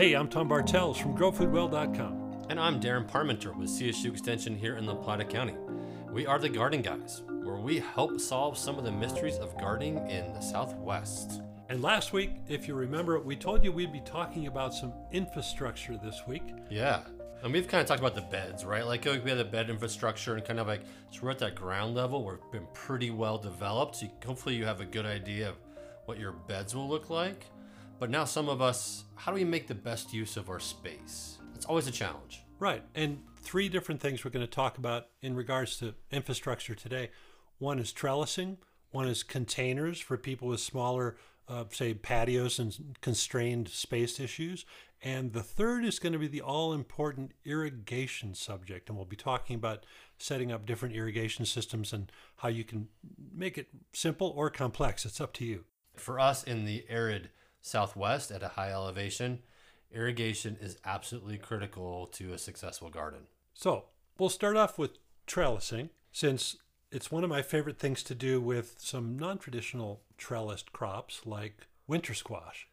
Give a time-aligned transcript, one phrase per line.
[0.00, 2.46] Hey, I'm Tom Bartels from GrowFoodWell.com.
[2.48, 5.54] And I'm Darrin Parmenter with CSU Extension here in La Plata County.
[6.10, 9.98] We are the Garden Guys, where we help solve some of the mysteries of gardening
[10.08, 11.42] in the Southwest.
[11.68, 16.00] And last week, if you remember, we told you we'd be talking about some infrastructure
[16.02, 16.54] this week.
[16.70, 17.02] Yeah.
[17.42, 18.86] And we've kind of talked about the beds, right?
[18.86, 20.80] Like, like we have the bed infrastructure and kind of like,
[21.10, 22.24] so we're at that ground level.
[22.24, 23.96] We've been pretty well developed.
[23.96, 25.56] So you, hopefully you have a good idea of
[26.06, 27.44] what your beds will look like.
[28.00, 31.36] But now some of us, how do we make the best use of our space?
[31.54, 32.42] It's always a challenge.
[32.58, 32.82] Right.
[32.94, 37.10] And three different things we're going to talk about in regards to infrastructure today.
[37.58, 38.56] One is trellising,
[38.90, 44.64] one is containers for people with smaller, uh, say, patios and constrained space issues.
[45.02, 48.88] And the third is going to be the all important irrigation subject.
[48.88, 49.84] And we'll be talking about
[50.16, 52.88] setting up different irrigation systems and how you can
[53.30, 55.04] make it simple or complex.
[55.04, 55.64] It's up to you.
[55.96, 57.28] For us in the arid
[57.60, 59.40] southwest at a high elevation,
[59.92, 63.20] irrigation is absolutely critical to a successful garden.
[63.54, 63.84] So
[64.18, 66.56] we'll start off with trellising, since
[66.90, 71.66] it's one of my favorite things to do with some non traditional trellised crops like
[71.86, 72.68] winter squash.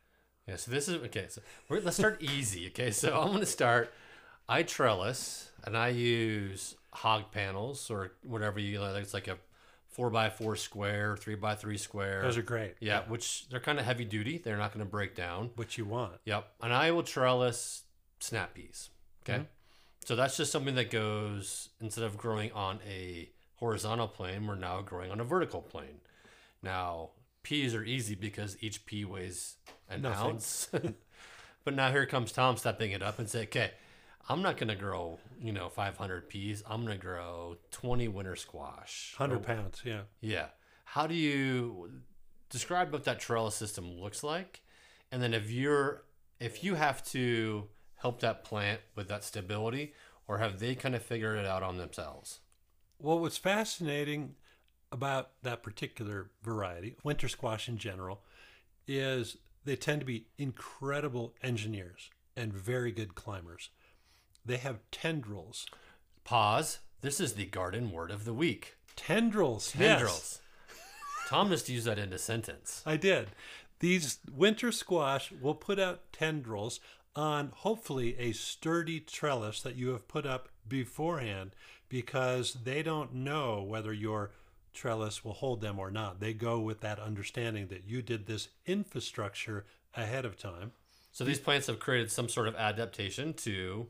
[0.48, 1.26] Yeah, so this is okay.
[1.30, 2.68] So let's start easy.
[2.68, 3.94] Okay, so I'm going to start.
[4.50, 9.04] I trellis and I use hog panels or whatever you like.
[9.04, 9.38] It's like a
[9.98, 12.22] four by four square, three by three square.
[12.22, 12.76] Those are great.
[12.80, 13.10] Yeah, yeah.
[13.10, 14.38] which they're kind of heavy duty.
[14.38, 15.50] They're not going to break down.
[15.56, 16.14] Which you want.
[16.24, 16.48] Yep.
[16.62, 17.84] And I will trellis
[18.20, 18.92] snap peas.
[19.24, 19.40] Okay.
[19.40, 19.44] Mm-hmm.
[20.06, 24.82] So that's just something that goes instead of growing on a horizontal plane, we're now
[24.82, 26.00] growing on a vertical plane.
[26.62, 27.10] Now,
[27.44, 29.56] peas are easy because each pea weighs
[29.90, 30.28] an Nothing.
[30.28, 30.70] ounce.
[31.66, 33.72] but now here comes Tom stepping it up and say, okay,
[34.30, 36.64] I'm not going to grow, you know, 500 peas.
[36.68, 39.14] I'm going to grow 20 winter squash.
[39.18, 40.02] 100 pounds, yeah.
[40.20, 40.48] Yeah.
[40.84, 41.92] How do you
[42.50, 44.62] describe what that trellis system looks like?
[45.12, 46.04] And then if you're,
[46.40, 49.94] if you have to help that plant with that stability,
[50.28, 52.42] or have they kind of figured it out on themselves?
[53.00, 54.36] Well, what's fascinating
[54.92, 58.22] about that particular variety, winter squash in general,
[58.88, 63.70] is they tend to be incredible engineers and very good climbers.
[64.48, 65.68] They have tendrils.
[66.24, 66.80] Pause.
[67.02, 68.78] This is the garden word of the week.
[68.96, 69.72] Tendrils.
[69.72, 70.42] Tendrils.
[70.70, 70.78] Yes.
[71.28, 72.82] Tom just used that in a sentence.
[72.86, 73.28] I did.
[73.80, 76.80] These winter squash will put out tendrils
[77.16, 81.52] on hopefully a sturdy trellis that you have put up beforehand
[81.90, 84.32] because they don't know whether your
[84.74, 86.20] trellis will hold them or not.
[86.20, 89.66] They go with that understanding that you did this infrastructure
[89.96, 90.72] ahead of time.
[91.12, 93.88] So these plants have created some sort of adaptation to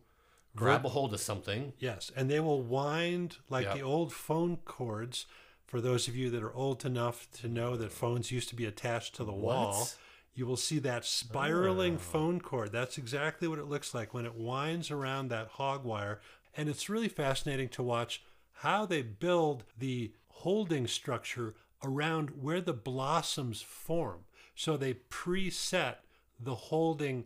[0.57, 1.73] grab a hold of something.
[1.79, 3.75] Yes, and they will wind like yep.
[3.75, 5.25] the old phone cords.
[5.65, 8.65] For those of you that are old enough to know that phones used to be
[8.65, 9.55] attached to the what?
[9.55, 9.87] wall,
[10.33, 11.99] you will see that spiraling oh.
[11.99, 12.71] phone cord.
[12.71, 16.21] That's exactly what it looks like when it winds around that hog wire.
[16.55, 18.23] And it's really fascinating to watch
[18.61, 24.21] how they build the holding structure around where the blossoms form.
[24.55, 25.95] So they preset
[26.39, 27.25] the holding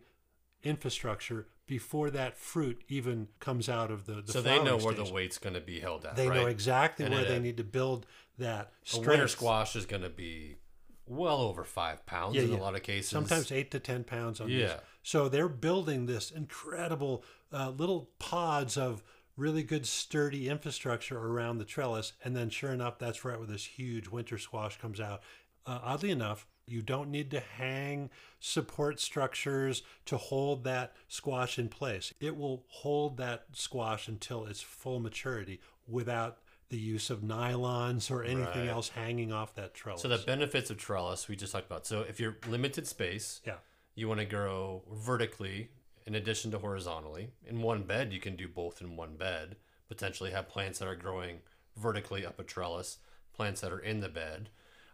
[0.64, 5.10] infrastructure before that fruit even comes out of the, the so they know where the
[5.10, 6.42] weight's going to be held at they right?
[6.42, 8.06] know exactly and where they need to build
[8.38, 9.08] that strength.
[9.08, 10.58] a winter squash is going to be
[11.06, 12.58] well over five pounds yeah, in yeah.
[12.58, 13.10] a lot of cases.
[13.10, 14.58] Sometimes eight to ten pounds on yeah.
[14.58, 14.72] These.
[15.02, 17.24] So they're building this incredible
[17.54, 19.02] uh, little pods of
[19.38, 23.64] really good sturdy infrastructure around the trellis, and then sure enough, that's right where this
[23.64, 25.22] huge winter squash comes out.
[25.66, 31.70] Uh, oddly enough, you don't need to hang support structures to hold that squash in
[31.70, 32.14] place.
[32.20, 36.40] It will hold that squash until its full maturity without
[36.70, 38.70] the use of nylons or anything right.
[38.70, 40.02] else hanging off that trellis.
[40.02, 41.86] So the benefits of trellis we just talked about.
[41.86, 43.56] So if you're limited space, yeah,
[43.94, 45.70] you want to grow vertically
[46.08, 47.30] in addition to horizontally.
[47.46, 49.58] In one bed, you can do both in one bed.
[49.90, 51.40] Potentially have plants that are growing
[51.76, 53.00] vertically up a trellis,
[53.34, 54.50] plants that are in the bed.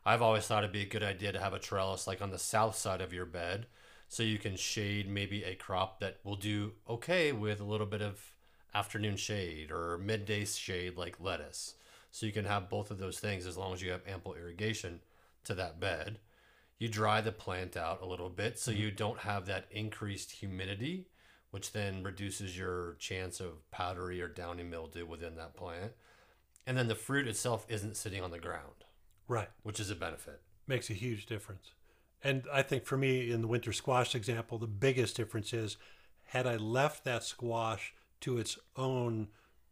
[0.08, 2.40] I've always thought it'd be a good idea to have a trellis like on the
[2.40, 3.66] south side of your bed
[4.08, 8.02] so you can shade maybe a crop that will do okay with a little bit
[8.02, 8.18] of
[8.74, 11.74] afternoon shade or midday shade like lettuce.
[12.12, 15.02] So you can have both of those things as long as you have ample irrigation
[15.44, 16.20] to that bed.
[16.80, 18.80] You dry the plant out a little bit so mm-hmm.
[18.80, 21.10] you don't have that increased humidity,
[21.52, 25.92] which then reduces your chance of powdery or downy mildew within that plant.
[26.66, 28.86] And then the fruit itself isn't sitting on the ground.
[29.28, 29.50] Right.
[29.64, 30.42] Which is a benefit.
[30.68, 31.72] Makes a huge difference.
[32.24, 35.78] And I think for me, in the winter squash example, the biggest difference is
[36.26, 39.28] had I left that squash to its own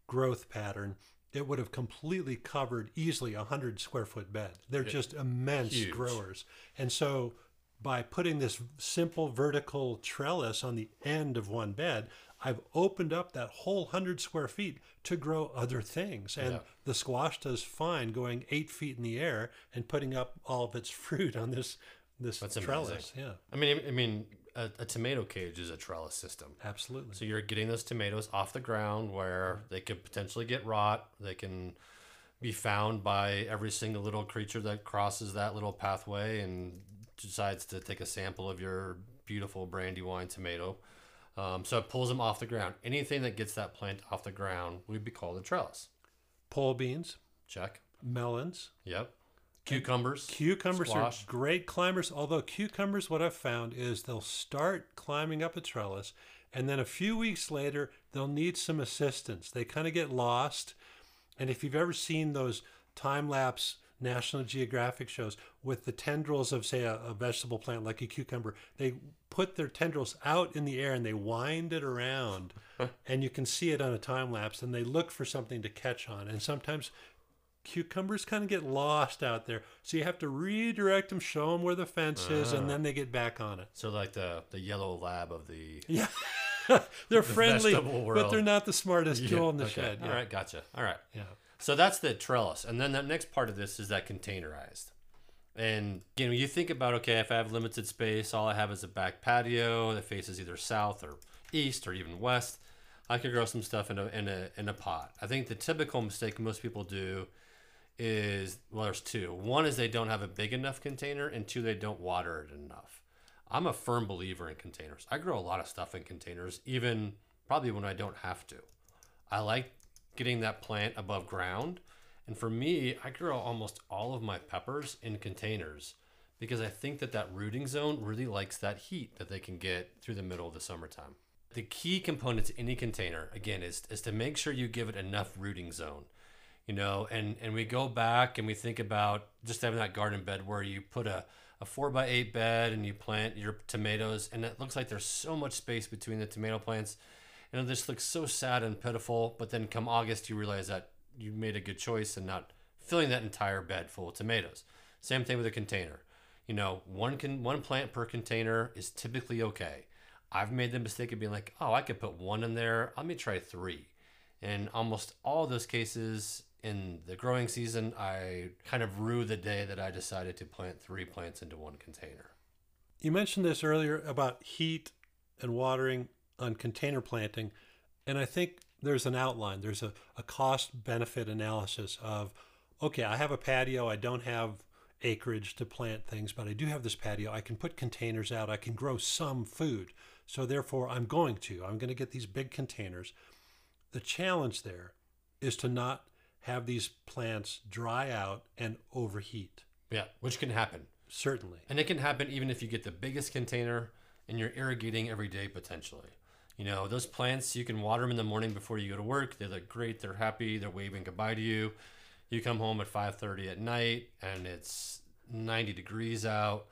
[0.07, 0.95] growth pattern,
[1.33, 4.51] it would have completely covered easily a hundred square foot bed.
[4.69, 5.91] They're just immense Huge.
[5.91, 6.45] growers,
[6.77, 7.33] and so
[7.81, 12.07] by putting this simple vertical trellis on the end of one bed,
[12.45, 16.37] I've opened up that whole hundred square feet to grow other things.
[16.37, 16.59] And Yeah.
[16.85, 20.75] the squash does fine going eight feet in the air and putting up all of
[20.75, 21.77] its fruit on this
[22.19, 23.11] this That's trellis.
[23.13, 23.23] amazing.
[23.23, 24.25] Yeah, I mean, I mean,
[24.55, 26.53] a, a tomato cage is a trellis system.
[26.63, 27.13] absolutely.
[27.15, 31.09] So you're getting those tomatoes off the ground where they could potentially get rot.
[31.19, 31.73] They can
[32.39, 36.79] be found by every single little creature that crosses that little pathway and
[37.17, 40.77] decides to take a sample of your beautiful brandywine tomato.
[41.37, 42.75] Um, so it pulls them off the ground.
[42.83, 45.89] Anything that gets that plant off the ground would be called a trellis.
[46.49, 47.17] Pole beans,
[47.47, 47.81] Check.
[48.01, 49.11] melons, Yep.
[49.65, 50.27] Cucumbers.
[50.27, 51.23] Cucumbers Squash.
[51.23, 56.13] are great climbers, although cucumbers, what I've found is they'll start climbing up a trellis,
[56.53, 59.49] and then a few weeks later, they'll need some assistance.
[59.49, 60.75] They kind of get lost.
[61.37, 62.61] And if you've ever seen those
[62.95, 68.01] time lapse National Geographic shows with the tendrils of, say, a, a vegetable plant like
[68.01, 68.95] a cucumber, they
[69.29, 72.53] put their tendrils out in the air and they wind it around,
[73.07, 75.69] and you can see it on a time lapse, and they look for something to
[75.69, 76.27] catch on.
[76.27, 76.91] And sometimes
[77.65, 79.63] cucumbers kind of get lost out there.
[79.83, 82.67] So you have to redirect them, show them where the fence is, and ah.
[82.67, 83.67] then they get back on it.
[83.73, 86.07] So like the the yellow lab of the Yeah.
[87.09, 89.73] they're friendly, but they're not the smartest Yeah, tool in the okay.
[89.73, 89.99] shed.
[90.01, 90.07] Yeah.
[90.07, 90.63] All right, gotcha.
[90.73, 90.97] All right.
[91.13, 91.23] Yeah.
[91.57, 92.65] So that's the trellis.
[92.65, 94.91] And then the next part of this is that containerized.
[95.55, 98.71] And again, when you think about, okay, if I have limited space, all I have
[98.71, 101.15] is a back patio that faces either south or
[101.53, 102.59] east or even west,
[103.09, 105.13] I could grow some stuff in a, in a, in a pot.
[105.21, 107.27] I think the typical mistake most people do
[107.97, 109.33] is, well, there's two.
[109.33, 112.53] One is they don't have a big enough container, and two, they don't water it
[112.53, 113.01] enough.
[113.49, 115.07] I'm a firm believer in containers.
[115.09, 117.13] I grow a lot of stuff in containers, even
[117.47, 118.57] probably when I don't have to.
[119.31, 119.71] I like
[120.15, 121.79] getting that plant above ground.
[122.27, 125.95] And for me, I grow almost all of my peppers in containers
[126.39, 129.91] because I think that that rooting zone really likes that heat that they can get
[130.01, 131.15] through the middle of the summertime.
[131.53, 134.95] The key component to any container, again, is, is to make sure you give it
[134.95, 136.05] enough rooting zone.
[136.67, 140.23] You know, and, and we go back and we think about just having that garden
[140.23, 141.23] bed where you put a,
[141.61, 145.05] a four by eight bed and you plant your tomatoes, and it looks like there's
[145.05, 146.97] so much space between the tomato plants
[147.55, 149.35] and it just looks so sad and pitiful.
[149.39, 153.09] But then come August, you realize that you made a good choice and not filling
[153.09, 154.65] that entire bed full of tomatoes.
[154.99, 156.01] Same thing with a container.
[156.47, 159.85] You know, one can one plant per container is typically okay.
[160.31, 162.91] I've made the mistake of being like, oh, I could put one in there.
[162.97, 163.87] Let me try three.
[164.41, 169.63] In almost all those cases in the growing season, I kind of rue the day
[169.65, 172.31] that I decided to plant three plants into one container.
[172.99, 174.91] You mentioned this earlier about heat
[175.41, 177.51] and watering on container planting.
[178.07, 182.33] And I think there's an outline, there's a, a cost benefit analysis of,
[182.81, 184.63] okay, I have a patio, I don't have
[185.01, 187.31] acreage to plant things, but I do have this patio.
[187.31, 189.93] I can put containers out, I can grow some food.
[190.27, 191.63] So therefore, I'm going to.
[191.63, 193.13] I'm going to get these big containers.
[193.91, 194.93] The challenge there
[195.39, 196.05] is to not
[196.41, 199.63] have these plants dry out and overheat.
[199.91, 200.81] Yeah, which can happen.
[201.07, 201.59] Certainly.
[201.69, 203.91] And it can happen even if you get the biggest container
[204.27, 206.09] and you're irrigating every day potentially.
[206.57, 209.03] You know, those plants, you can water them in the morning before you go to
[209.03, 209.37] work.
[209.37, 209.99] They look great.
[209.99, 210.57] They're happy.
[210.57, 211.73] They're waving goodbye to you.
[212.29, 216.67] You come home at 5:30 at night and it's 90 degrees out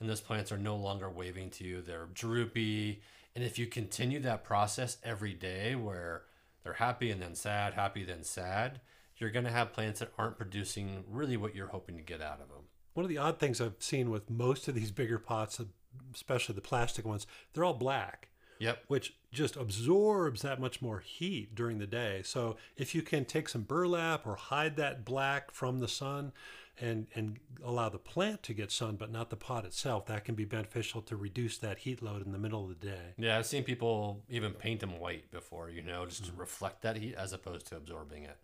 [0.00, 1.82] and those plants are no longer waving to you.
[1.82, 3.00] They're droopy.
[3.34, 6.22] And if you continue that process every day where
[6.62, 8.80] they're happy and then sad, happy then sad,
[9.16, 12.40] you're going to have plants that aren't producing really what you're hoping to get out
[12.40, 12.64] of them.
[12.94, 15.60] One of the odd things I've seen with most of these bigger pots,
[16.14, 18.84] especially the plastic ones, they're all black, Yep.
[18.88, 22.22] which just absorbs that much more heat during the day.
[22.24, 26.32] So if you can take some burlap or hide that black from the sun
[26.80, 30.34] and, and allow the plant to get sun, but not the pot itself, that can
[30.34, 33.14] be beneficial to reduce that heat load in the middle of the day.
[33.16, 36.38] Yeah, I've seen people even paint them white before, you know, just to mm.
[36.38, 38.36] reflect that heat as opposed to absorbing it.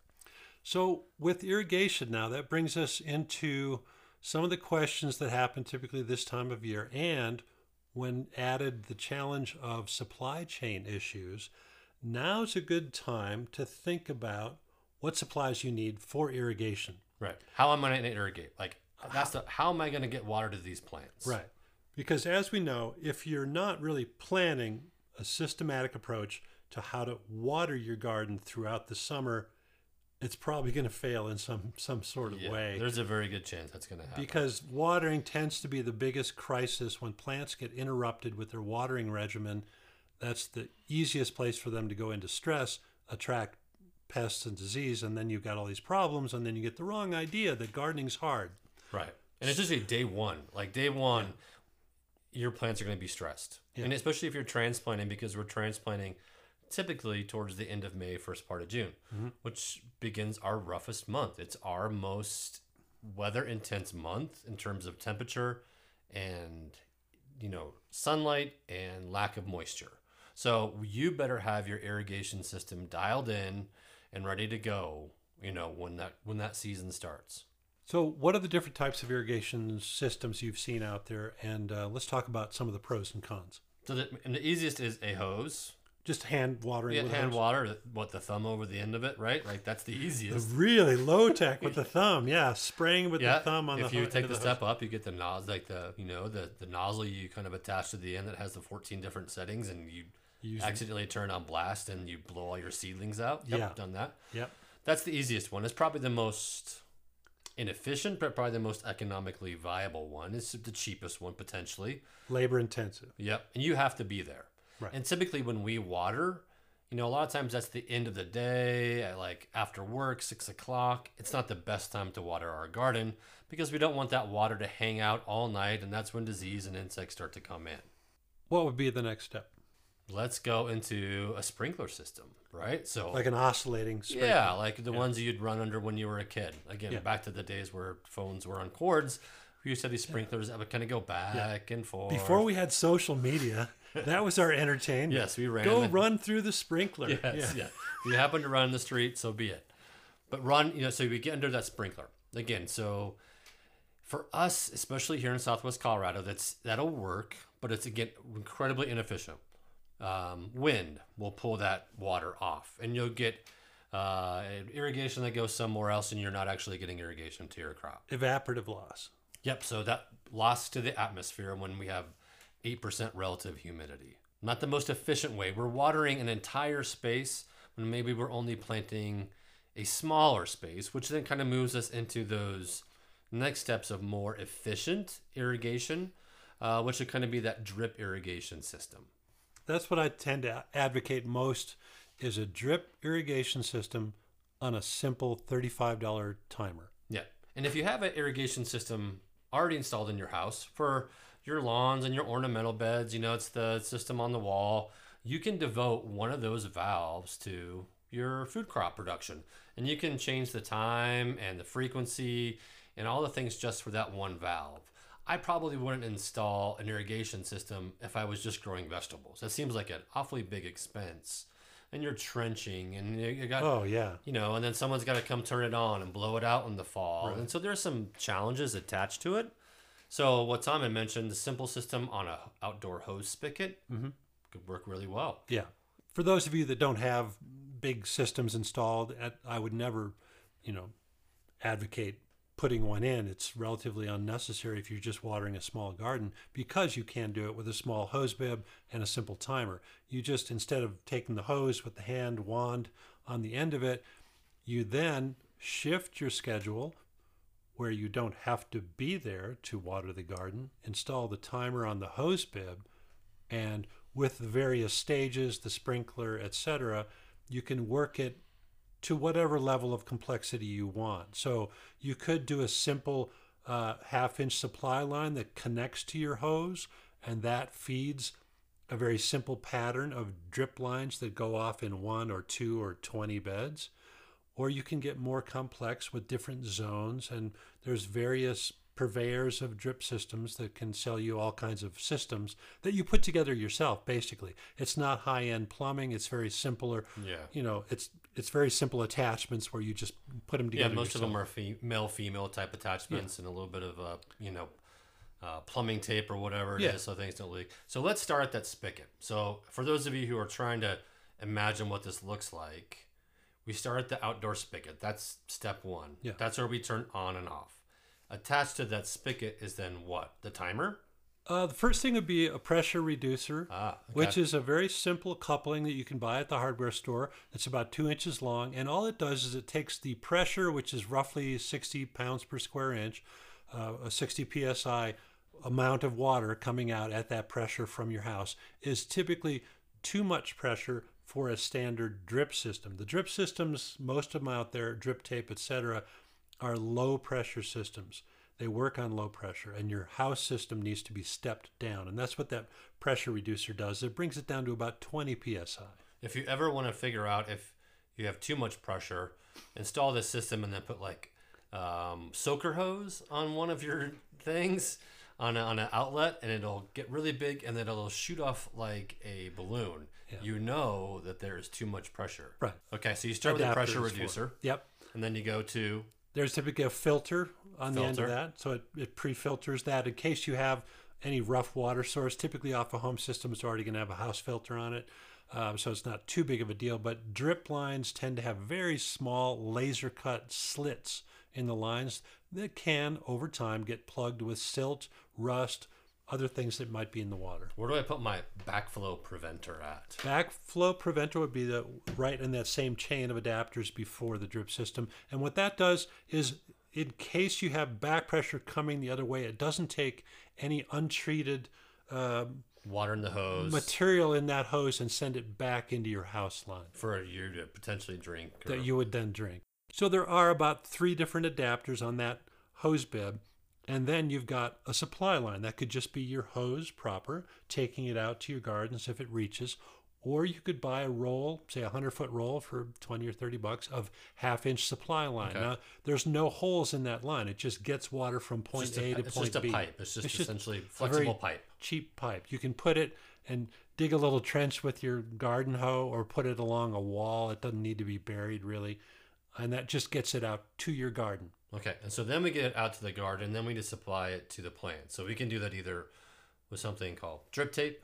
[0.62, 3.80] So, with irrigation now, that brings us into
[4.22, 6.88] some of the questions that happen typically this time of year.
[6.92, 7.42] And
[7.94, 11.48] when added the challenge of supply chain issues,
[12.02, 14.58] now's a good time to think about
[15.00, 16.96] what supplies you need for irrigation.
[17.20, 17.36] Right.
[17.54, 18.50] How am I going to irrigate?
[18.58, 18.76] Like,
[19.12, 21.26] that's the how am I going to get water to these plants?
[21.26, 21.46] Right.
[21.94, 24.82] Because as we know, if you're not really planning
[25.18, 29.48] a systematic approach to how to water your garden throughout the summer,
[30.24, 32.76] it's probably going to fail in some some sort of Yeah, way.
[32.78, 34.22] There's a very good chance that's going to happen.
[34.22, 39.10] because watering tends to be the biggest crisis when plants get interrupted with their watering
[39.10, 39.64] regimen.
[40.20, 42.78] That's the easiest place for them to go into stress,
[43.10, 43.56] attract
[44.08, 46.84] pests and disease, and then you've got all these problems, and then you get the
[46.84, 48.50] wrong idea that gardening's hard.
[48.92, 49.12] right.
[49.40, 50.38] And it's just a day one.
[50.54, 51.34] Like day one,
[52.32, 53.60] your plants are going to be stressed.
[53.76, 53.84] Yeah.
[53.84, 56.14] And especially if you're transplanting, because we're transplanting
[56.74, 59.28] typically towards the end of May, first part of June, mm-hmm.
[59.42, 61.38] which begins our roughest month.
[61.38, 62.60] It's our most
[63.16, 65.62] weather intense month in terms of temperature
[66.10, 66.70] and
[67.40, 69.92] you know sunlight and lack of moisture.
[70.34, 73.66] So you better have your irrigation system dialed in
[74.12, 75.10] and ready to go,
[75.42, 77.44] you know, when that when that season starts.
[77.86, 81.34] So, what are the different types of irrigation systems you've seen out there?
[81.42, 83.60] And uh, let's talk about some of the pros and cons.
[83.86, 85.72] So, the, and the easiest is a hose.
[86.04, 86.96] Just hand watering.
[86.96, 87.78] Yeah, hand water.
[87.94, 89.44] What the thumb over the end of it, right?
[89.44, 90.50] Like that's the easiest.
[90.50, 93.90] The really low tech with the thumb, yeah, spraying with yeah, the thumb on if
[93.90, 93.96] the.
[93.96, 96.28] If you take the, the step up, you get the nozzle, like the you know
[96.28, 99.30] the the nozzle you kind of attach to the end that has the fourteen different
[99.30, 100.04] settings, and you
[100.44, 103.44] Use accidentally turn on blast and you blow all your seedlings out.
[103.48, 104.12] Yep, yeah, done that.
[104.34, 104.50] Yep.
[104.84, 105.64] That's the easiest one.
[105.64, 106.82] It's probably the most
[107.56, 110.34] inefficient, but probably the most economically viable one.
[110.34, 112.02] It's the cheapest one potentially.
[112.28, 113.14] Labor intensive.
[113.16, 114.44] Yep, and you have to be there.
[114.80, 114.90] Right.
[114.92, 116.42] And typically when we water,
[116.90, 119.82] you know, a lot of times that's the end of the day, at like after
[119.82, 121.10] work, six o'clock.
[121.18, 123.14] It's not the best time to water our garden
[123.48, 126.66] because we don't want that water to hang out all night, and that's when disease
[126.66, 127.80] and insects start to come in.
[128.48, 129.50] What would be the next step?
[130.10, 132.86] let's go into a sprinkler system, right?
[132.86, 134.28] So like an oscillating sprinkler.
[134.28, 134.98] Yeah, like the yeah.
[134.98, 136.54] ones you'd run under when you were a kid.
[136.68, 137.00] Again, yeah.
[137.00, 139.18] back to the days where phones were on cords.
[139.64, 142.10] We used to have these sprinklers that would kind of go back and forth.
[142.10, 145.12] Before we had social media, that was our entertainment.
[145.12, 145.64] yes, we ran.
[145.64, 147.08] Go the, run through the sprinkler.
[147.08, 147.52] Yes, yeah.
[147.56, 147.64] yeah.
[147.64, 149.70] If you happen to run in the street, so be it.
[150.30, 152.66] But run, you know, so we get under that sprinkler again.
[152.66, 153.14] So
[154.02, 159.38] for us, especially here in Southwest Colorado, that's that'll work, but it's again incredibly inefficient
[160.00, 163.36] um, wind will pull that water off, and you'll get
[163.92, 168.02] uh, irrigation that goes somewhere else, and you're not actually getting irrigation to your crop.
[168.10, 169.10] Evaporative loss.
[169.42, 169.64] Yep.
[169.64, 172.06] So that loss to the atmosphere when we have
[172.64, 174.16] eight percent relative humidity.
[174.42, 175.52] Not the most efficient way.
[175.52, 177.44] We're watering an entire space
[177.76, 179.28] when maybe we're only planting
[179.76, 182.84] a smaller space, which then kind of moves us into those
[183.32, 186.12] next steps of more efficient irrigation,
[186.60, 189.06] uh, which would kind of be that drip irrigation system
[189.66, 191.76] that's what I tend to advocate most
[192.18, 194.14] is a drip irrigation system
[194.60, 196.90] on a simple $35 timer.
[197.08, 197.22] Yeah.
[197.56, 199.20] And if you have an irrigation system
[199.52, 201.08] already installed in your house for
[201.44, 204.90] your lawns and your ornamental beds, you know, it's the system on the wall,
[205.22, 209.42] you can devote one of those valves to your food crop production.
[209.76, 212.58] And you can change the time and the frequency
[212.96, 214.82] and all the things just for that one valve.
[215.26, 219.40] I probably wouldn't install an irrigation system if I was just growing vegetables.
[219.40, 221.46] That seems like an awfully big expense.
[221.92, 225.22] And you're trenching, and you got oh yeah, you know, and then someone's got to
[225.22, 227.38] come turn it on and blow it out in the fall, right.
[227.38, 229.52] and so there's some challenges attached to it.
[230.14, 234.10] So what had mentioned, the simple system on a outdoor hose spigot mm-hmm.
[234.52, 235.40] could work really well.
[235.48, 235.64] Yeah,
[236.12, 237.34] for those of you that don't have
[237.80, 239.12] big systems installed,
[239.44, 240.12] I would never,
[240.62, 240.90] you know,
[241.64, 242.20] advocate
[242.56, 247.02] putting one in, it's relatively unnecessary if you're just watering a small garden because you
[247.02, 249.82] can do it with a small hose bib and a simple timer.
[250.08, 252.88] You just, instead of taking the hose with the hand wand
[253.26, 254.04] on the end of it,
[254.64, 256.94] you then shift your schedule
[257.76, 262.00] where you don't have to be there to water the garden, install the timer on
[262.00, 262.86] the hose bib,
[263.50, 267.06] and with the various stages, the sprinkler, etc.,
[267.48, 268.38] you can work it
[269.02, 271.36] to whatever level of complexity you want.
[271.36, 273.32] So you could do a simple
[273.66, 276.88] uh, half inch supply line that connects to your hose,
[277.22, 278.32] and that feeds
[278.90, 282.94] a very simple pattern of drip lines that go off in one or two or
[282.94, 283.90] 20 beds.
[284.56, 287.52] Or you can get more complex with different zones, and
[287.84, 292.94] there's various purveyors of drip systems that can sell you all kinds of systems that
[292.94, 297.62] you put together yourself basically it's not high end plumbing it's very simpler yeah you
[297.62, 300.14] know it's it's very simple attachments where you just
[300.46, 301.24] put them together yeah most yourself.
[301.24, 303.42] of them are fe- male female type attachments yeah.
[303.42, 304.68] and a little bit of uh, you know
[305.42, 306.90] uh, plumbing tape or whatever it yeah.
[306.90, 310.14] is, so things don't leak so let's start at that spigot so for those of
[310.14, 310.96] you who are trying to
[311.42, 313.03] imagine what this looks like
[313.66, 316.32] we start at the outdoor spigot that's step one yeah.
[316.38, 317.74] that's where we turn on and off
[318.30, 320.34] Attached to that spigot is then what?
[320.42, 320.98] The timer?
[321.46, 323.98] Uh, the first thing would be a pressure reducer, ah, okay.
[324.14, 327.30] which is a very simple coupling that you can buy at the hardware store.
[327.52, 330.94] It's about two inches long, and all it does is it takes the pressure, which
[330.94, 333.22] is roughly 60 pounds per square inch,
[333.74, 335.14] uh, a 60 psi
[335.62, 339.62] amount of water coming out at that pressure from your house, is typically
[340.02, 342.96] too much pressure for a standard drip system.
[342.96, 346.04] The drip systems, most of them out there, drip tape, etc.,
[346.60, 348.22] are low pressure systems.
[348.58, 352.06] they work on low pressure, and your house system needs to be stepped down.
[352.06, 352.68] And that's what that
[353.00, 354.00] pressure reducer does.
[354.02, 355.82] It brings it down to about 20 psi.
[356.22, 357.74] If you ever want to figure out if
[358.16, 359.32] you have too much pressure,
[359.74, 361.32] install this system and then put like
[361.72, 364.98] um, soaker hose on one of your things
[365.38, 368.68] on, a, on an outlet and it'll get really big and then it'll shoot off
[368.74, 370.06] like a balloon.
[370.30, 370.38] Yeah.
[370.42, 372.52] You know that there is too much pressure.
[372.60, 372.72] Right.
[372.92, 374.48] Okay, so you start Adapters with a pressure reducer.
[374.48, 374.86] For, yep.
[375.12, 376.04] And then you go to.
[376.32, 378.00] There's typically a filter on filter.
[378.00, 378.60] the end of that.
[378.60, 380.82] So it, it pre filters that in case you have
[381.22, 382.36] any rough water source.
[382.36, 385.08] Typically, off a home system, it's already going to have a house filter on it.
[385.52, 386.98] Um, so it's not too big of a deal.
[386.98, 391.22] But drip lines tend to have very small laser cut slits
[391.52, 392.22] in the lines
[392.52, 395.86] that can, over time, get plugged with silt, rust,
[396.30, 397.68] other things that might be in the water.
[397.76, 400.10] Where do I put my backflow preventer at?
[400.18, 401.84] Backflow preventer would be the
[402.16, 405.08] right in that same chain of adapters before the drip system.
[405.30, 406.54] And what that does is
[406.92, 410.24] in case you have back pressure coming the other way, it doesn't take
[410.58, 411.68] any untreated
[412.10, 416.24] um, water in the hose material in that hose and send it back into your
[416.24, 418.68] house line for you to potentially drink or...
[418.70, 419.62] that you would then drink.
[419.92, 422.40] So there are about three different adapters on that
[422.74, 423.40] hose bib.
[423.86, 425.62] And then you've got a supply line.
[425.62, 429.30] That could just be your hose proper, taking it out to your gardens if it
[429.30, 429.76] reaches.
[430.22, 433.58] Or you could buy a roll, say a 100 foot roll for 20 or 30
[433.58, 435.50] bucks of half inch supply line.
[435.50, 435.60] Okay.
[435.60, 437.46] Now, there's no holes in that line.
[437.46, 439.28] It just gets water from point A, a, to point B.
[439.28, 439.96] It's just a pipe.
[439.98, 441.62] It's just it's essentially just flexible pipe.
[441.80, 442.46] Cheap pipe.
[442.48, 446.46] You can put it and dig a little trench with your garden hoe or put
[446.46, 447.50] it along a wall.
[447.50, 448.98] It doesn't need to be buried really
[449.56, 451.50] and that just gets it out to your garden.
[451.74, 454.28] Okay, and so then we get it out to the garden, then we just supply
[454.28, 455.10] it to the plant.
[455.10, 456.06] So we can do that either
[456.70, 458.02] with something called drip tape,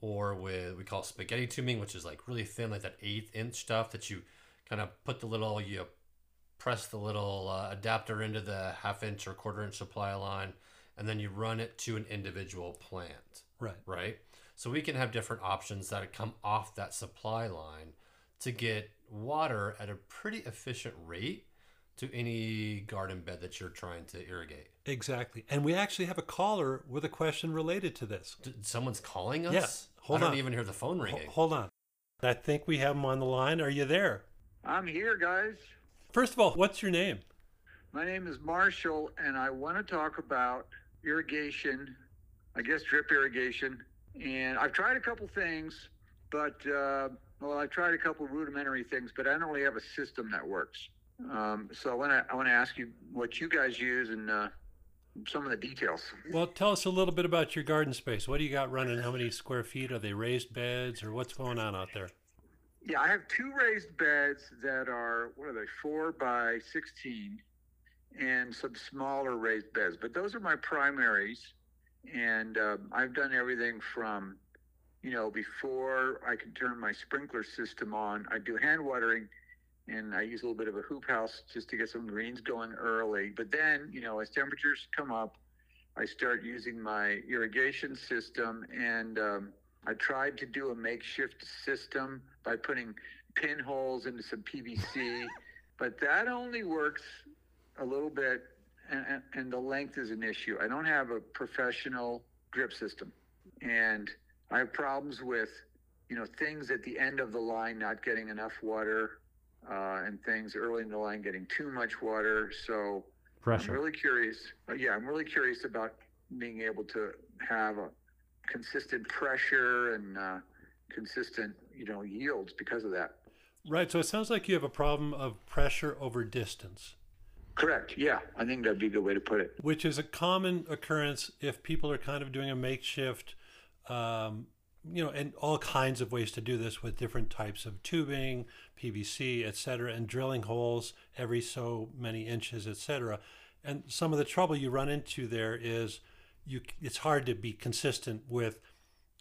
[0.00, 3.56] or with we call spaghetti tubing, which is like really thin, like that eighth inch
[3.56, 4.22] stuff that you
[4.68, 5.86] kind of put the little you
[6.58, 10.54] press the little uh, adapter into the half inch or quarter inch supply line,
[10.96, 13.42] and then you run it to an individual plant.
[13.60, 13.74] Right.
[13.84, 14.18] Right.
[14.56, 17.92] So we can have different options that come off that supply line
[18.40, 21.46] to get water at a pretty efficient rate
[21.96, 24.68] to any garden bed that you're trying to irrigate.
[24.86, 25.44] Exactly.
[25.48, 28.36] And we actually have a caller with a question related to this.
[28.62, 29.54] someone's calling us?
[29.54, 29.88] Yes.
[30.02, 30.24] Hold on.
[30.24, 31.28] I don't even hear the phone ringing.
[31.28, 31.68] hold on.
[32.22, 33.60] I think we have him on the line.
[33.60, 34.24] Are you there?
[34.64, 35.56] I'm here, guys.
[36.12, 37.18] First of all, what's your name?
[37.92, 40.66] My name is Marshall, and I want to talk about
[41.04, 41.94] irrigation,
[42.56, 43.78] I guess drip irrigation.
[44.22, 45.88] And I've tried a couple things,
[46.30, 49.80] but uh, well, I've tried a couple rudimentary things, but I don't really have a
[49.80, 50.88] system that works.
[51.30, 54.30] Um, so I want to I want to ask you what you guys use and
[54.30, 54.48] uh,
[55.28, 56.02] some of the details.
[56.32, 58.26] Well, tell us a little bit about your garden space.
[58.26, 58.98] What do you got running?
[58.98, 59.92] How many square feet?
[59.92, 62.08] Are they raised beds, or what's going on out there?
[62.86, 65.66] Yeah, I have two raised beds that are what are they?
[65.80, 67.38] Four by sixteen,
[68.18, 69.96] and some smaller raised beds.
[70.00, 71.40] But those are my primaries,
[72.12, 74.36] and um, I've done everything from
[75.04, 79.28] you know, before I can turn my sprinkler system on, I do hand watering
[79.88, 82.40] and I use a little bit of a hoop house just to get some greens
[82.40, 83.32] going early.
[83.36, 85.36] But then, you know, as temperatures come up,
[85.96, 89.52] I start using my irrigation system and um,
[89.86, 92.94] I tried to do a makeshift system by putting
[93.34, 95.26] pinholes into some PVC,
[95.78, 97.02] but that only works
[97.78, 98.42] a little bit
[98.90, 100.56] and, and the length is an issue.
[100.60, 103.12] I don't have a professional drip system.
[103.62, 104.10] And
[104.50, 105.48] I have problems with,
[106.08, 109.18] you know, things at the end of the line not getting enough water,
[109.70, 112.50] uh, and things early in the line getting too much water.
[112.66, 113.04] So
[113.40, 113.72] Pressure.
[113.72, 114.38] I'm really curious.
[114.68, 115.94] Uh, yeah, I'm really curious about
[116.38, 117.10] being able to
[117.46, 117.88] have a
[118.46, 120.36] consistent pressure and uh,
[120.90, 123.16] consistent, you know, yields because of that.
[123.68, 123.90] Right.
[123.90, 126.94] So it sounds like you have a problem of pressure over distance.
[127.54, 127.94] Correct.
[127.96, 129.52] Yeah, I think that'd be a good way to put it.
[129.60, 133.34] Which is a common occurrence if people are kind of doing a makeshift
[133.88, 134.46] um,
[134.92, 138.46] you know, and all kinds of ways to do this with different types of tubing,
[138.80, 143.20] PVC, et cetera, and drilling holes every so many inches, et cetera.
[143.64, 146.00] And some of the trouble you run into there is
[146.46, 148.58] you it's hard to be consistent with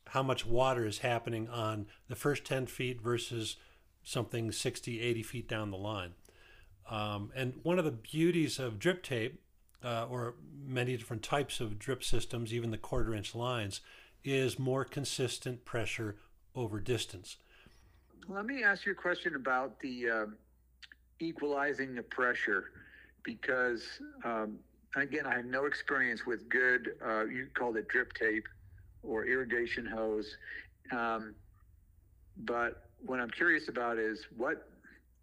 [0.08, 3.56] how much water is happening on the first 10 feet versus
[4.04, 6.12] something 60, 80 feet down the line.
[6.90, 9.42] Um, and one of the beauties of drip tape,
[9.84, 13.80] uh, or many different types of drip systems, even the quarter inch lines,
[14.24, 16.16] is more consistent pressure
[16.56, 17.38] over distance.
[18.28, 20.38] Let me ask you a question about the um,
[21.20, 22.72] equalizing the pressure
[23.24, 23.84] because,
[24.24, 24.60] um,
[24.96, 28.46] again, I have no experience with good, uh, you called it drip tape
[29.02, 30.38] or irrigation hose.
[30.92, 31.36] Um,
[32.38, 34.68] but what I'm curious about is what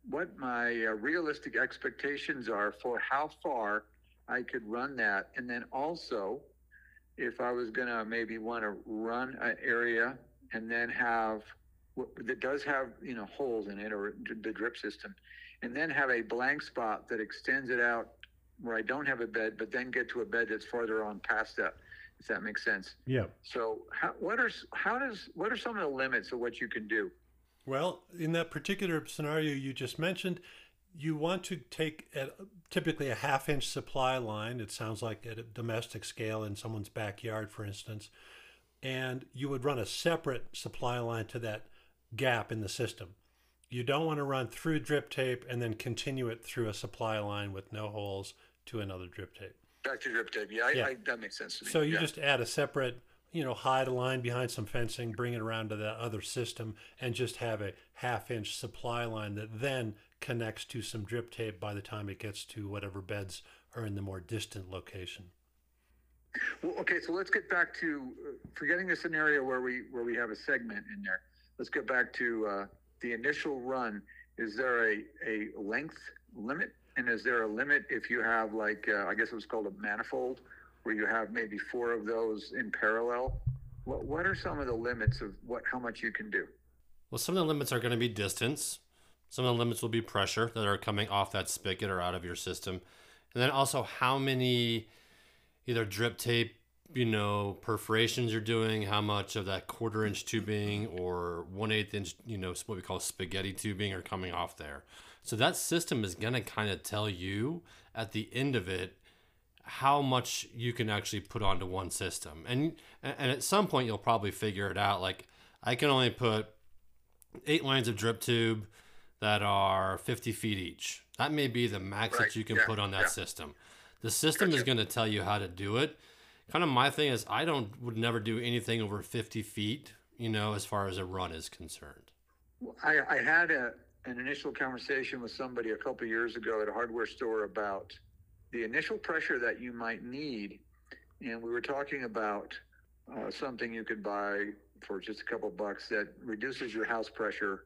[0.08, 3.84] what my uh, realistic expectations are for how far
[4.28, 5.28] I could run that.
[5.36, 6.40] And then also,
[7.20, 10.18] if I was going to maybe want to run an area
[10.52, 11.42] and then have
[12.16, 15.14] that does have you know holes in it or the drip system,
[15.62, 18.08] and then have a blank spot that extends it out
[18.62, 21.20] where I don't have a bed, but then get to a bed that's farther on
[21.20, 21.74] past that.
[22.18, 22.96] If that makes sense.
[23.06, 23.24] Yeah.
[23.42, 26.68] So how what are how does what are some of the limits of what you
[26.68, 27.10] can do?
[27.66, 30.40] Well, in that particular scenario you just mentioned,
[30.96, 32.28] you want to take a,
[32.70, 34.60] typically a half inch supply line.
[34.60, 38.10] It sounds like at a domestic scale in someone's backyard, for instance,
[38.82, 41.66] and you would run a separate supply line to that
[42.16, 43.10] gap in the system.
[43.68, 47.18] You don't want to run through drip tape and then continue it through a supply
[47.20, 48.34] line with no holes
[48.66, 49.54] to another drip tape.
[49.84, 50.48] Back to drip tape.
[50.50, 50.86] Yeah, I, yeah.
[50.86, 51.70] I, that makes sense to me.
[51.70, 52.00] So you yeah.
[52.00, 53.00] just add a separate,
[53.32, 56.74] you know, hide a line behind some fencing, bring it around to the other system,
[57.00, 61.58] and just have a half inch supply line that then connects to some drip tape
[61.58, 63.42] by the time it gets to whatever beds
[63.74, 65.26] are in the more distant location.
[66.62, 70.14] Well, okay, so let's get back to uh, forgetting the scenario where we where we
[70.16, 71.20] have a segment in there.
[71.58, 72.66] Let's get back to uh,
[73.00, 74.02] the initial run.
[74.38, 75.98] Is there a, a length
[76.36, 79.46] limit, and is there a limit if you have like uh, I guess it was
[79.46, 80.40] called a manifold,
[80.84, 83.40] where you have maybe four of those in parallel?
[83.84, 86.46] What what are some of the limits of what how much you can do?
[87.10, 88.78] Well, some of the limits are going to be distance.
[89.30, 92.16] Some of the limits will be pressure that are coming off that spigot or out
[92.16, 92.80] of your system.
[93.32, 94.88] And then also how many
[95.66, 96.56] either drip tape,
[96.92, 101.94] you know, perforations you're doing, how much of that quarter inch tubing or one eighth
[101.94, 104.82] inch, you know, what we call spaghetti tubing are coming off there.
[105.22, 107.62] So that system is going to kind of tell you
[107.94, 108.96] at the end of it
[109.62, 112.44] how much you can actually put onto one system.
[112.48, 115.28] And and at some point you'll probably figure it out like
[115.62, 116.48] I can only put
[117.46, 118.66] eight lines of drip tube
[119.20, 121.04] that are 50 feet each.
[121.18, 122.26] That may be the max right.
[122.26, 122.66] that you can yeah.
[122.66, 123.06] put on that yeah.
[123.08, 123.54] system.
[124.00, 124.58] The system gotcha.
[124.58, 125.96] is going to tell you how to do it.
[126.50, 130.28] Kind of my thing is I don't would never do anything over 50 feet, you
[130.28, 132.10] know, as far as a run is concerned.
[132.82, 133.72] I, I had a,
[134.06, 137.92] an initial conversation with somebody a couple years ago at a hardware store about
[138.52, 140.58] the initial pressure that you might need.
[141.20, 142.52] And we were talking about
[143.14, 144.46] uh, something you could buy
[144.86, 147.64] for just a couple bucks that reduces your house pressure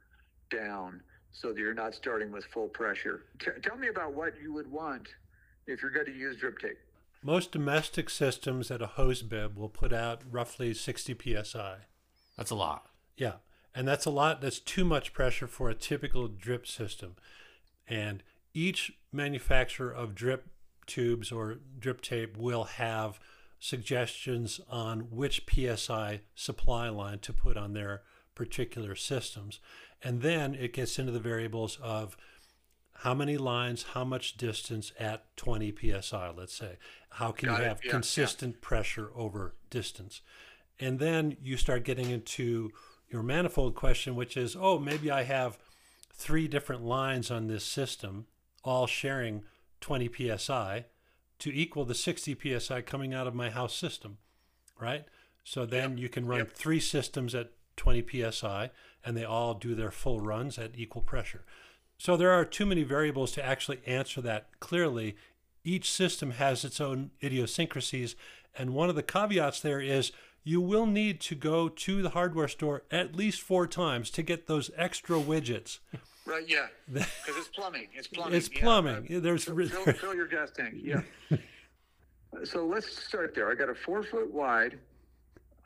[0.51, 1.01] down
[1.35, 3.25] so that you're not starting with full pressure.
[3.41, 5.09] T- tell me about what you would want
[5.67, 6.79] if you're going to use drip tape.
[7.23, 11.77] Most domestic systems at a hose bib will put out roughly 60 psi.
[12.37, 12.87] That's a lot.
[13.17, 13.35] Yeah.
[13.75, 14.41] And that's a lot.
[14.41, 17.17] That's too much pressure for a typical drip system.
[17.89, 20.47] And each manufacturer of drip
[20.87, 23.19] tubes or drip tape will have
[23.59, 28.03] suggestions on which PSI supply line to put on their
[28.35, 29.59] particular systems.
[30.05, 32.17] And then it gets into the variables of
[32.99, 36.77] how many lines, how much distance at 20 psi, let's say.
[37.11, 38.67] How can Got you have yeah, consistent yeah.
[38.67, 40.21] pressure over distance?
[40.79, 42.71] And then you start getting into
[43.09, 45.59] your manifold question, which is oh, maybe I have
[46.13, 48.27] three different lines on this system,
[48.63, 49.45] all sharing
[49.81, 50.85] 20 psi
[51.39, 54.19] to equal the 60 psi coming out of my house system,
[54.81, 55.05] right?
[55.45, 56.01] So then yep.
[56.01, 56.53] you can run yep.
[56.53, 58.71] three systems at 20 psi
[59.05, 61.45] and they all do their full runs at equal pressure.
[61.99, 65.17] So there are too many variables to actually answer that clearly.
[65.63, 68.17] Each system has its own idiosyncrasies.
[68.57, 70.13] And one of the caveats there is
[70.43, 74.47] you will need to go to the hardware store at least four times to get
[74.47, 75.79] those extra widgets.
[76.27, 76.69] Right, yeah.
[76.91, 77.89] Because it's plumbing.
[77.95, 78.35] It's plumbing.
[78.35, 79.07] It's plumbing.
[79.11, 79.19] Yeah.
[79.19, 80.77] There's fill, fill, fill your gas tank.
[80.83, 81.03] Yeah.
[82.45, 83.51] so let's start there.
[83.51, 84.79] I got a four foot wide,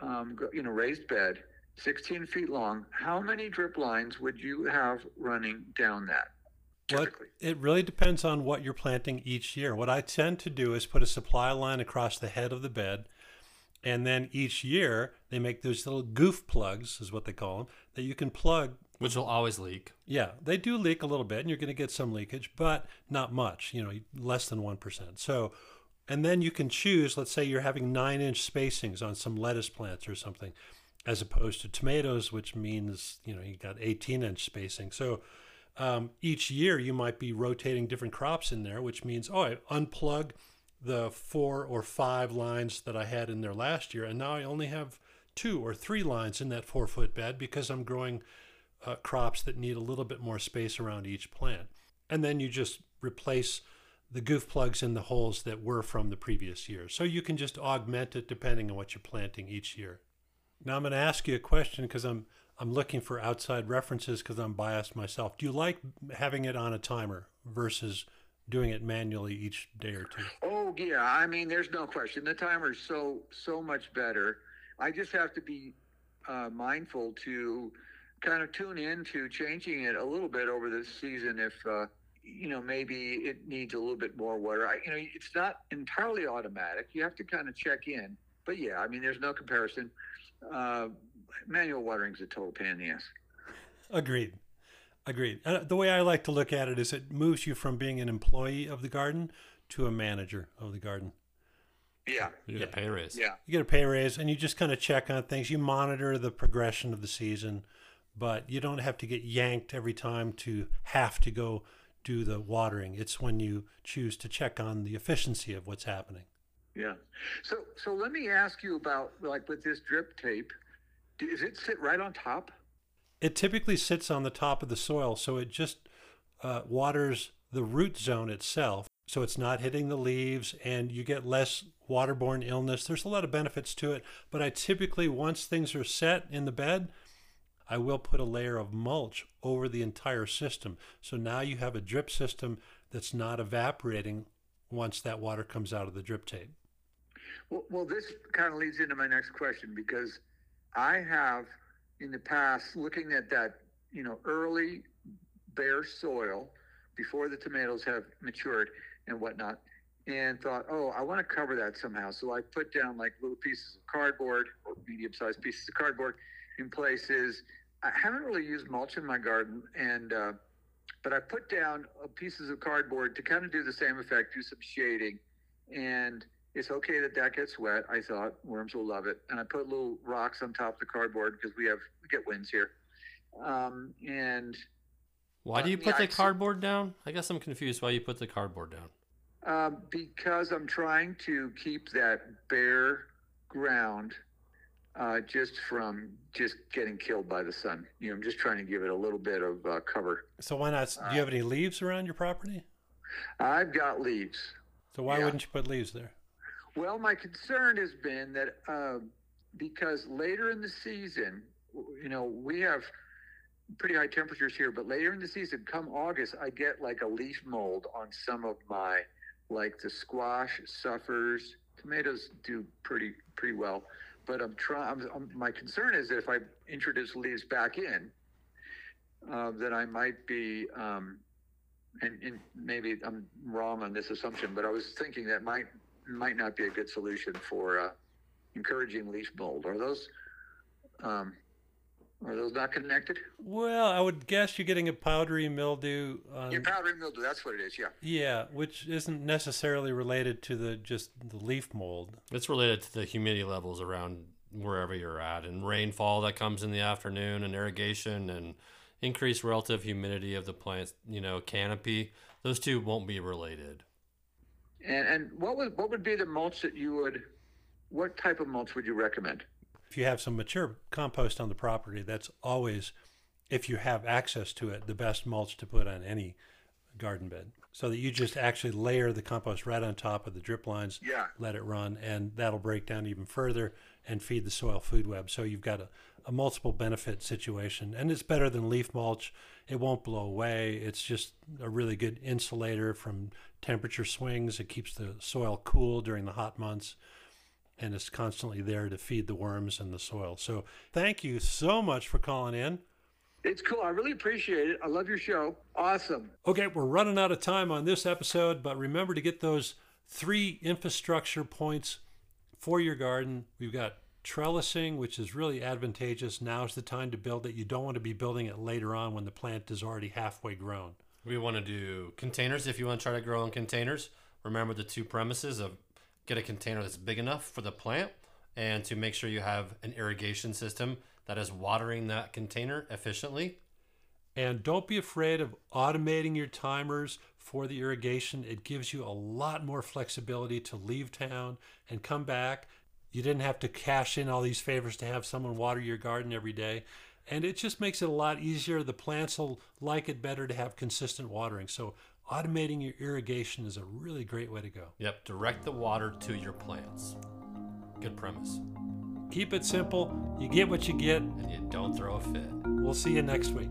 [0.01, 1.39] um, you know, raised bed.
[1.79, 6.29] 16 feet long, how many drip lines would you have running down that?
[6.89, 7.27] Typically?
[7.39, 9.75] What, it really depends on what you're planting each year.
[9.75, 12.71] What I tend to do is put a supply line across the head of the
[12.71, 13.05] bed,
[13.85, 17.67] and then each year they make those little goof plugs, is what they call them,
[17.95, 18.75] that you can plug.
[18.99, 19.93] Which will always leak.
[20.07, 22.87] Yeah, they do leak a little bit, and you're going to get some leakage, but
[23.09, 23.73] not much.
[23.73, 25.21] You know, less than one percent.
[25.21, 25.53] So,
[26.09, 27.17] and then you can choose.
[27.17, 30.53] Let's say you're having nine inch spacings on some lettuce plants or something
[31.09, 34.93] as opposed to tomatoes, which means you know you got 18 inch spacing.
[34.93, 35.23] So
[35.79, 39.57] um, each year you might be rotating different crops in there, which means oh I
[39.71, 40.33] unplug
[40.83, 44.45] the four or five lines that I had in there last year, and now I
[44.45, 45.01] only have
[45.35, 48.23] two or three lines in that four foot bed because I'm growing
[48.85, 51.69] uh, crops that need a little bit more space around each plant.
[52.11, 53.63] And then you just replace
[54.11, 56.89] the goof plugs in the holes that were from the previous year.
[56.89, 60.01] So you can just augment it depending on what you're planting each year.
[60.65, 62.27] Now I'm going to ask you a question because I'm
[62.61, 65.39] I'm looking for outside references because I'm biased myself.
[65.39, 65.79] Do you like
[66.13, 68.05] having it on a timer versus
[68.49, 70.25] doing it manually each day or two.
[70.43, 72.25] Oh yeah, I mean, there's no question.
[72.25, 74.39] The timer is so so much better.
[74.79, 75.73] I just have to be
[76.29, 77.73] uh, mindful to
[78.21, 81.87] kind of tune in to changing it a little bit over the season if uh,
[82.25, 84.67] you know maybe it needs a little bit more water.
[84.67, 86.89] I, you know, it's not entirely automatic.
[86.93, 88.17] You have to kind of check in.
[88.47, 89.91] But yeah, I mean, there's no comparison.
[90.53, 90.89] Uh,
[91.47, 93.03] manual watering is a total pain in the ass.
[93.91, 94.33] Agreed.
[95.07, 95.41] Agreed.
[95.45, 98.01] Uh, the way I like to look at it is it moves you from being
[98.01, 99.33] an employee of the garden
[99.71, 101.13] to a manager of the garden.
[102.07, 102.29] Yeah.
[102.47, 103.17] You get a pay raise.
[103.19, 103.35] Yeah.
[103.47, 105.51] You get a pay raise and you just kind of check on things.
[105.51, 107.65] You monitor the progression of the season,
[108.17, 111.65] but you don't have to get yanked every time to have to go
[112.05, 112.95] do the watering.
[112.95, 116.25] It's when you choose to check on the efficiency of what's happening.
[116.79, 116.95] Yeah.
[117.43, 120.53] So so let me ask you about like with this drip tape,
[121.19, 122.53] does it sit right on top?
[123.21, 125.89] It typically sits on the top of the soil, so it just
[126.41, 128.87] uh, waters the root zone itself.
[129.09, 132.85] So it's not hitting the leaves, and you get less waterborne illness.
[132.85, 136.45] There's a lot of benefits to it, but I typically, once things are set in
[136.45, 136.89] the bed,
[137.69, 140.77] I will put a layer of mulch over the entire system.
[141.01, 142.59] So now you have a drip system
[142.91, 144.27] that's not evaporating
[144.71, 146.53] once that water comes out of the drip tape.
[147.51, 150.19] Well, well this kind of leads into my next question because
[150.75, 151.47] I have
[152.01, 153.55] in the past, looking at that,
[153.93, 154.83] you know, early
[155.55, 156.49] bare soil
[156.97, 158.71] before the tomatoes have matured
[159.07, 159.59] and whatnot,
[160.07, 162.11] and thought, oh, I want to cover that somehow.
[162.11, 166.17] So I put down like little pieces of cardboard or medium sized pieces of cardboard
[166.59, 167.43] in places.
[167.83, 170.33] I haven't really used mulch in my garden, and uh,
[171.03, 171.85] but I put down
[172.17, 175.19] pieces of cardboard to kind of do the same effect, do some shading,
[175.75, 176.25] and
[176.59, 177.85] it's okay that that gets wet.
[177.89, 180.87] I thought worms will love it, and I put little rocks on top of the
[180.87, 182.71] cardboard because we have we get winds here.
[183.45, 184.57] Um, and
[185.45, 186.95] why do you put the cardboard down?
[187.07, 187.81] I guess I'm confused.
[187.81, 188.89] Why you put the cardboard down?
[189.47, 193.07] Um, because I'm trying to keep that bare
[193.49, 194.13] ground
[194.99, 197.87] uh, just from just getting killed by the sun.
[198.01, 200.25] You know, I'm just trying to give it a little bit of uh, cover.
[200.41, 200.89] So why not?
[200.89, 202.65] Do you have any leaves around your property?
[203.39, 204.39] I've got leaves.
[204.97, 205.27] So why yeah.
[205.27, 206.13] wouldn't you put leaves there?
[206.79, 208.99] Well, my concern has been that uh,
[209.57, 211.43] because later in the season,
[212.01, 212.83] you know, we have
[213.79, 217.07] pretty high temperatures here, but later in the season, come August, I get like a
[217.07, 219.01] leaf mold on some of my,
[219.51, 221.57] like the squash suffers.
[221.83, 223.83] Tomatoes do pretty pretty well,
[224.25, 225.03] but I'm trying.
[225.35, 226.39] My concern is that if I
[226.69, 228.09] introduce leaves back in,
[229.33, 230.67] uh, that I might be.
[230.77, 231.19] Um,
[232.03, 235.65] and, and maybe I'm wrong on this assumption, but I was thinking that might
[236.09, 237.91] might not be a good solution for uh,
[238.55, 239.67] encouraging leaf mold.
[239.67, 240.09] Are those
[241.03, 241.33] um,
[242.27, 243.19] are those not connected?
[243.39, 246.19] Well, I would guess you're getting a powdery mildew.
[246.35, 247.23] On, yeah, powdery mildew.
[247.23, 247.79] That's what it is.
[247.79, 247.87] Yeah.
[248.01, 252.17] Yeah, which isn't necessarily related to the just the leaf mold.
[252.33, 256.73] It's related to the humidity levels around wherever you're at, and rainfall that comes in
[256.73, 258.55] the afternoon, and irrigation, and
[259.01, 262.13] increased relative humidity of the plant's you know canopy.
[262.43, 263.85] Those two won't be related.
[264.87, 267.23] And and what would what would be the mulch that you would?
[267.91, 269.45] What type of mulch would you recommend?
[269.91, 272.93] If you have some mature compost on the property, that's always,
[273.49, 276.37] if you have access to it, the best mulch to put on any
[276.99, 277.53] garden bed.
[277.73, 281.01] So that you just actually layer the compost right on top of the drip lines,
[281.03, 281.27] yeah.
[281.39, 283.73] let it run, and that'll break down even further
[284.07, 285.31] and feed the soil food web.
[285.31, 285.89] So you've got a,
[286.27, 287.95] a multiple benefit situation.
[287.95, 289.33] And it's better than leaf mulch.
[289.69, 290.77] It won't blow away.
[290.77, 294.61] It's just a really good insulator from temperature swings.
[294.61, 296.95] It keeps the soil cool during the hot months
[297.81, 300.37] and it's constantly there to feed the worms in the soil.
[300.37, 302.79] So thank you so much for calling in.
[303.45, 303.83] It's cool.
[303.83, 304.79] I really appreciate it.
[304.83, 305.57] I love your show.
[305.77, 306.31] Awesome.
[306.47, 309.75] Okay, we're running out of time on this episode, but remember to get those
[310.09, 311.99] three infrastructure points
[312.59, 313.45] for your garden.
[313.61, 316.41] We've got trellising, which is really advantageous.
[316.41, 317.55] Now's the time to build it.
[317.55, 320.55] You don't want to be building it later on when the plant is already halfway
[320.55, 320.93] grown.
[321.25, 324.11] We want to do containers if you want to try to grow in containers.
[324.45, 325.77] Remember the two premises of
[326.27, 328.11] get a container that's big enough for the plant
[328.57, 333.59] and to make sure you have an irrigation system that is watering that container efficiently.
[334.35, 338.45] And don't be afraid of automating your timers for the irrigation.
[338.49, 341.59] It gives you a lot more flexibility to leave town
[341.91, 342.69] and come back.
[343.11, 346.33] You didn't have to cash in all these favors to have someone water your garden
[346.33, 346.85] every day.
[347.31, 348.83] And it just makes it a lot easier.
[348.83, 351.69] The plants will like it better to have consistent watering.
[351.69, 351.95] So
[352.31, 354.89] automating your irrigation is a really great way to go.
[354.99, 357.17] Yep, direct the water to your plants.
[358.01, 358.61] Good premise.
[359.31, 360.37] Keep it simple.
[360.41, 361.21] You get what you get.
[361.21, 362.49] And you don't throw a fit.
[362.65, 363.71] We'll see you next week.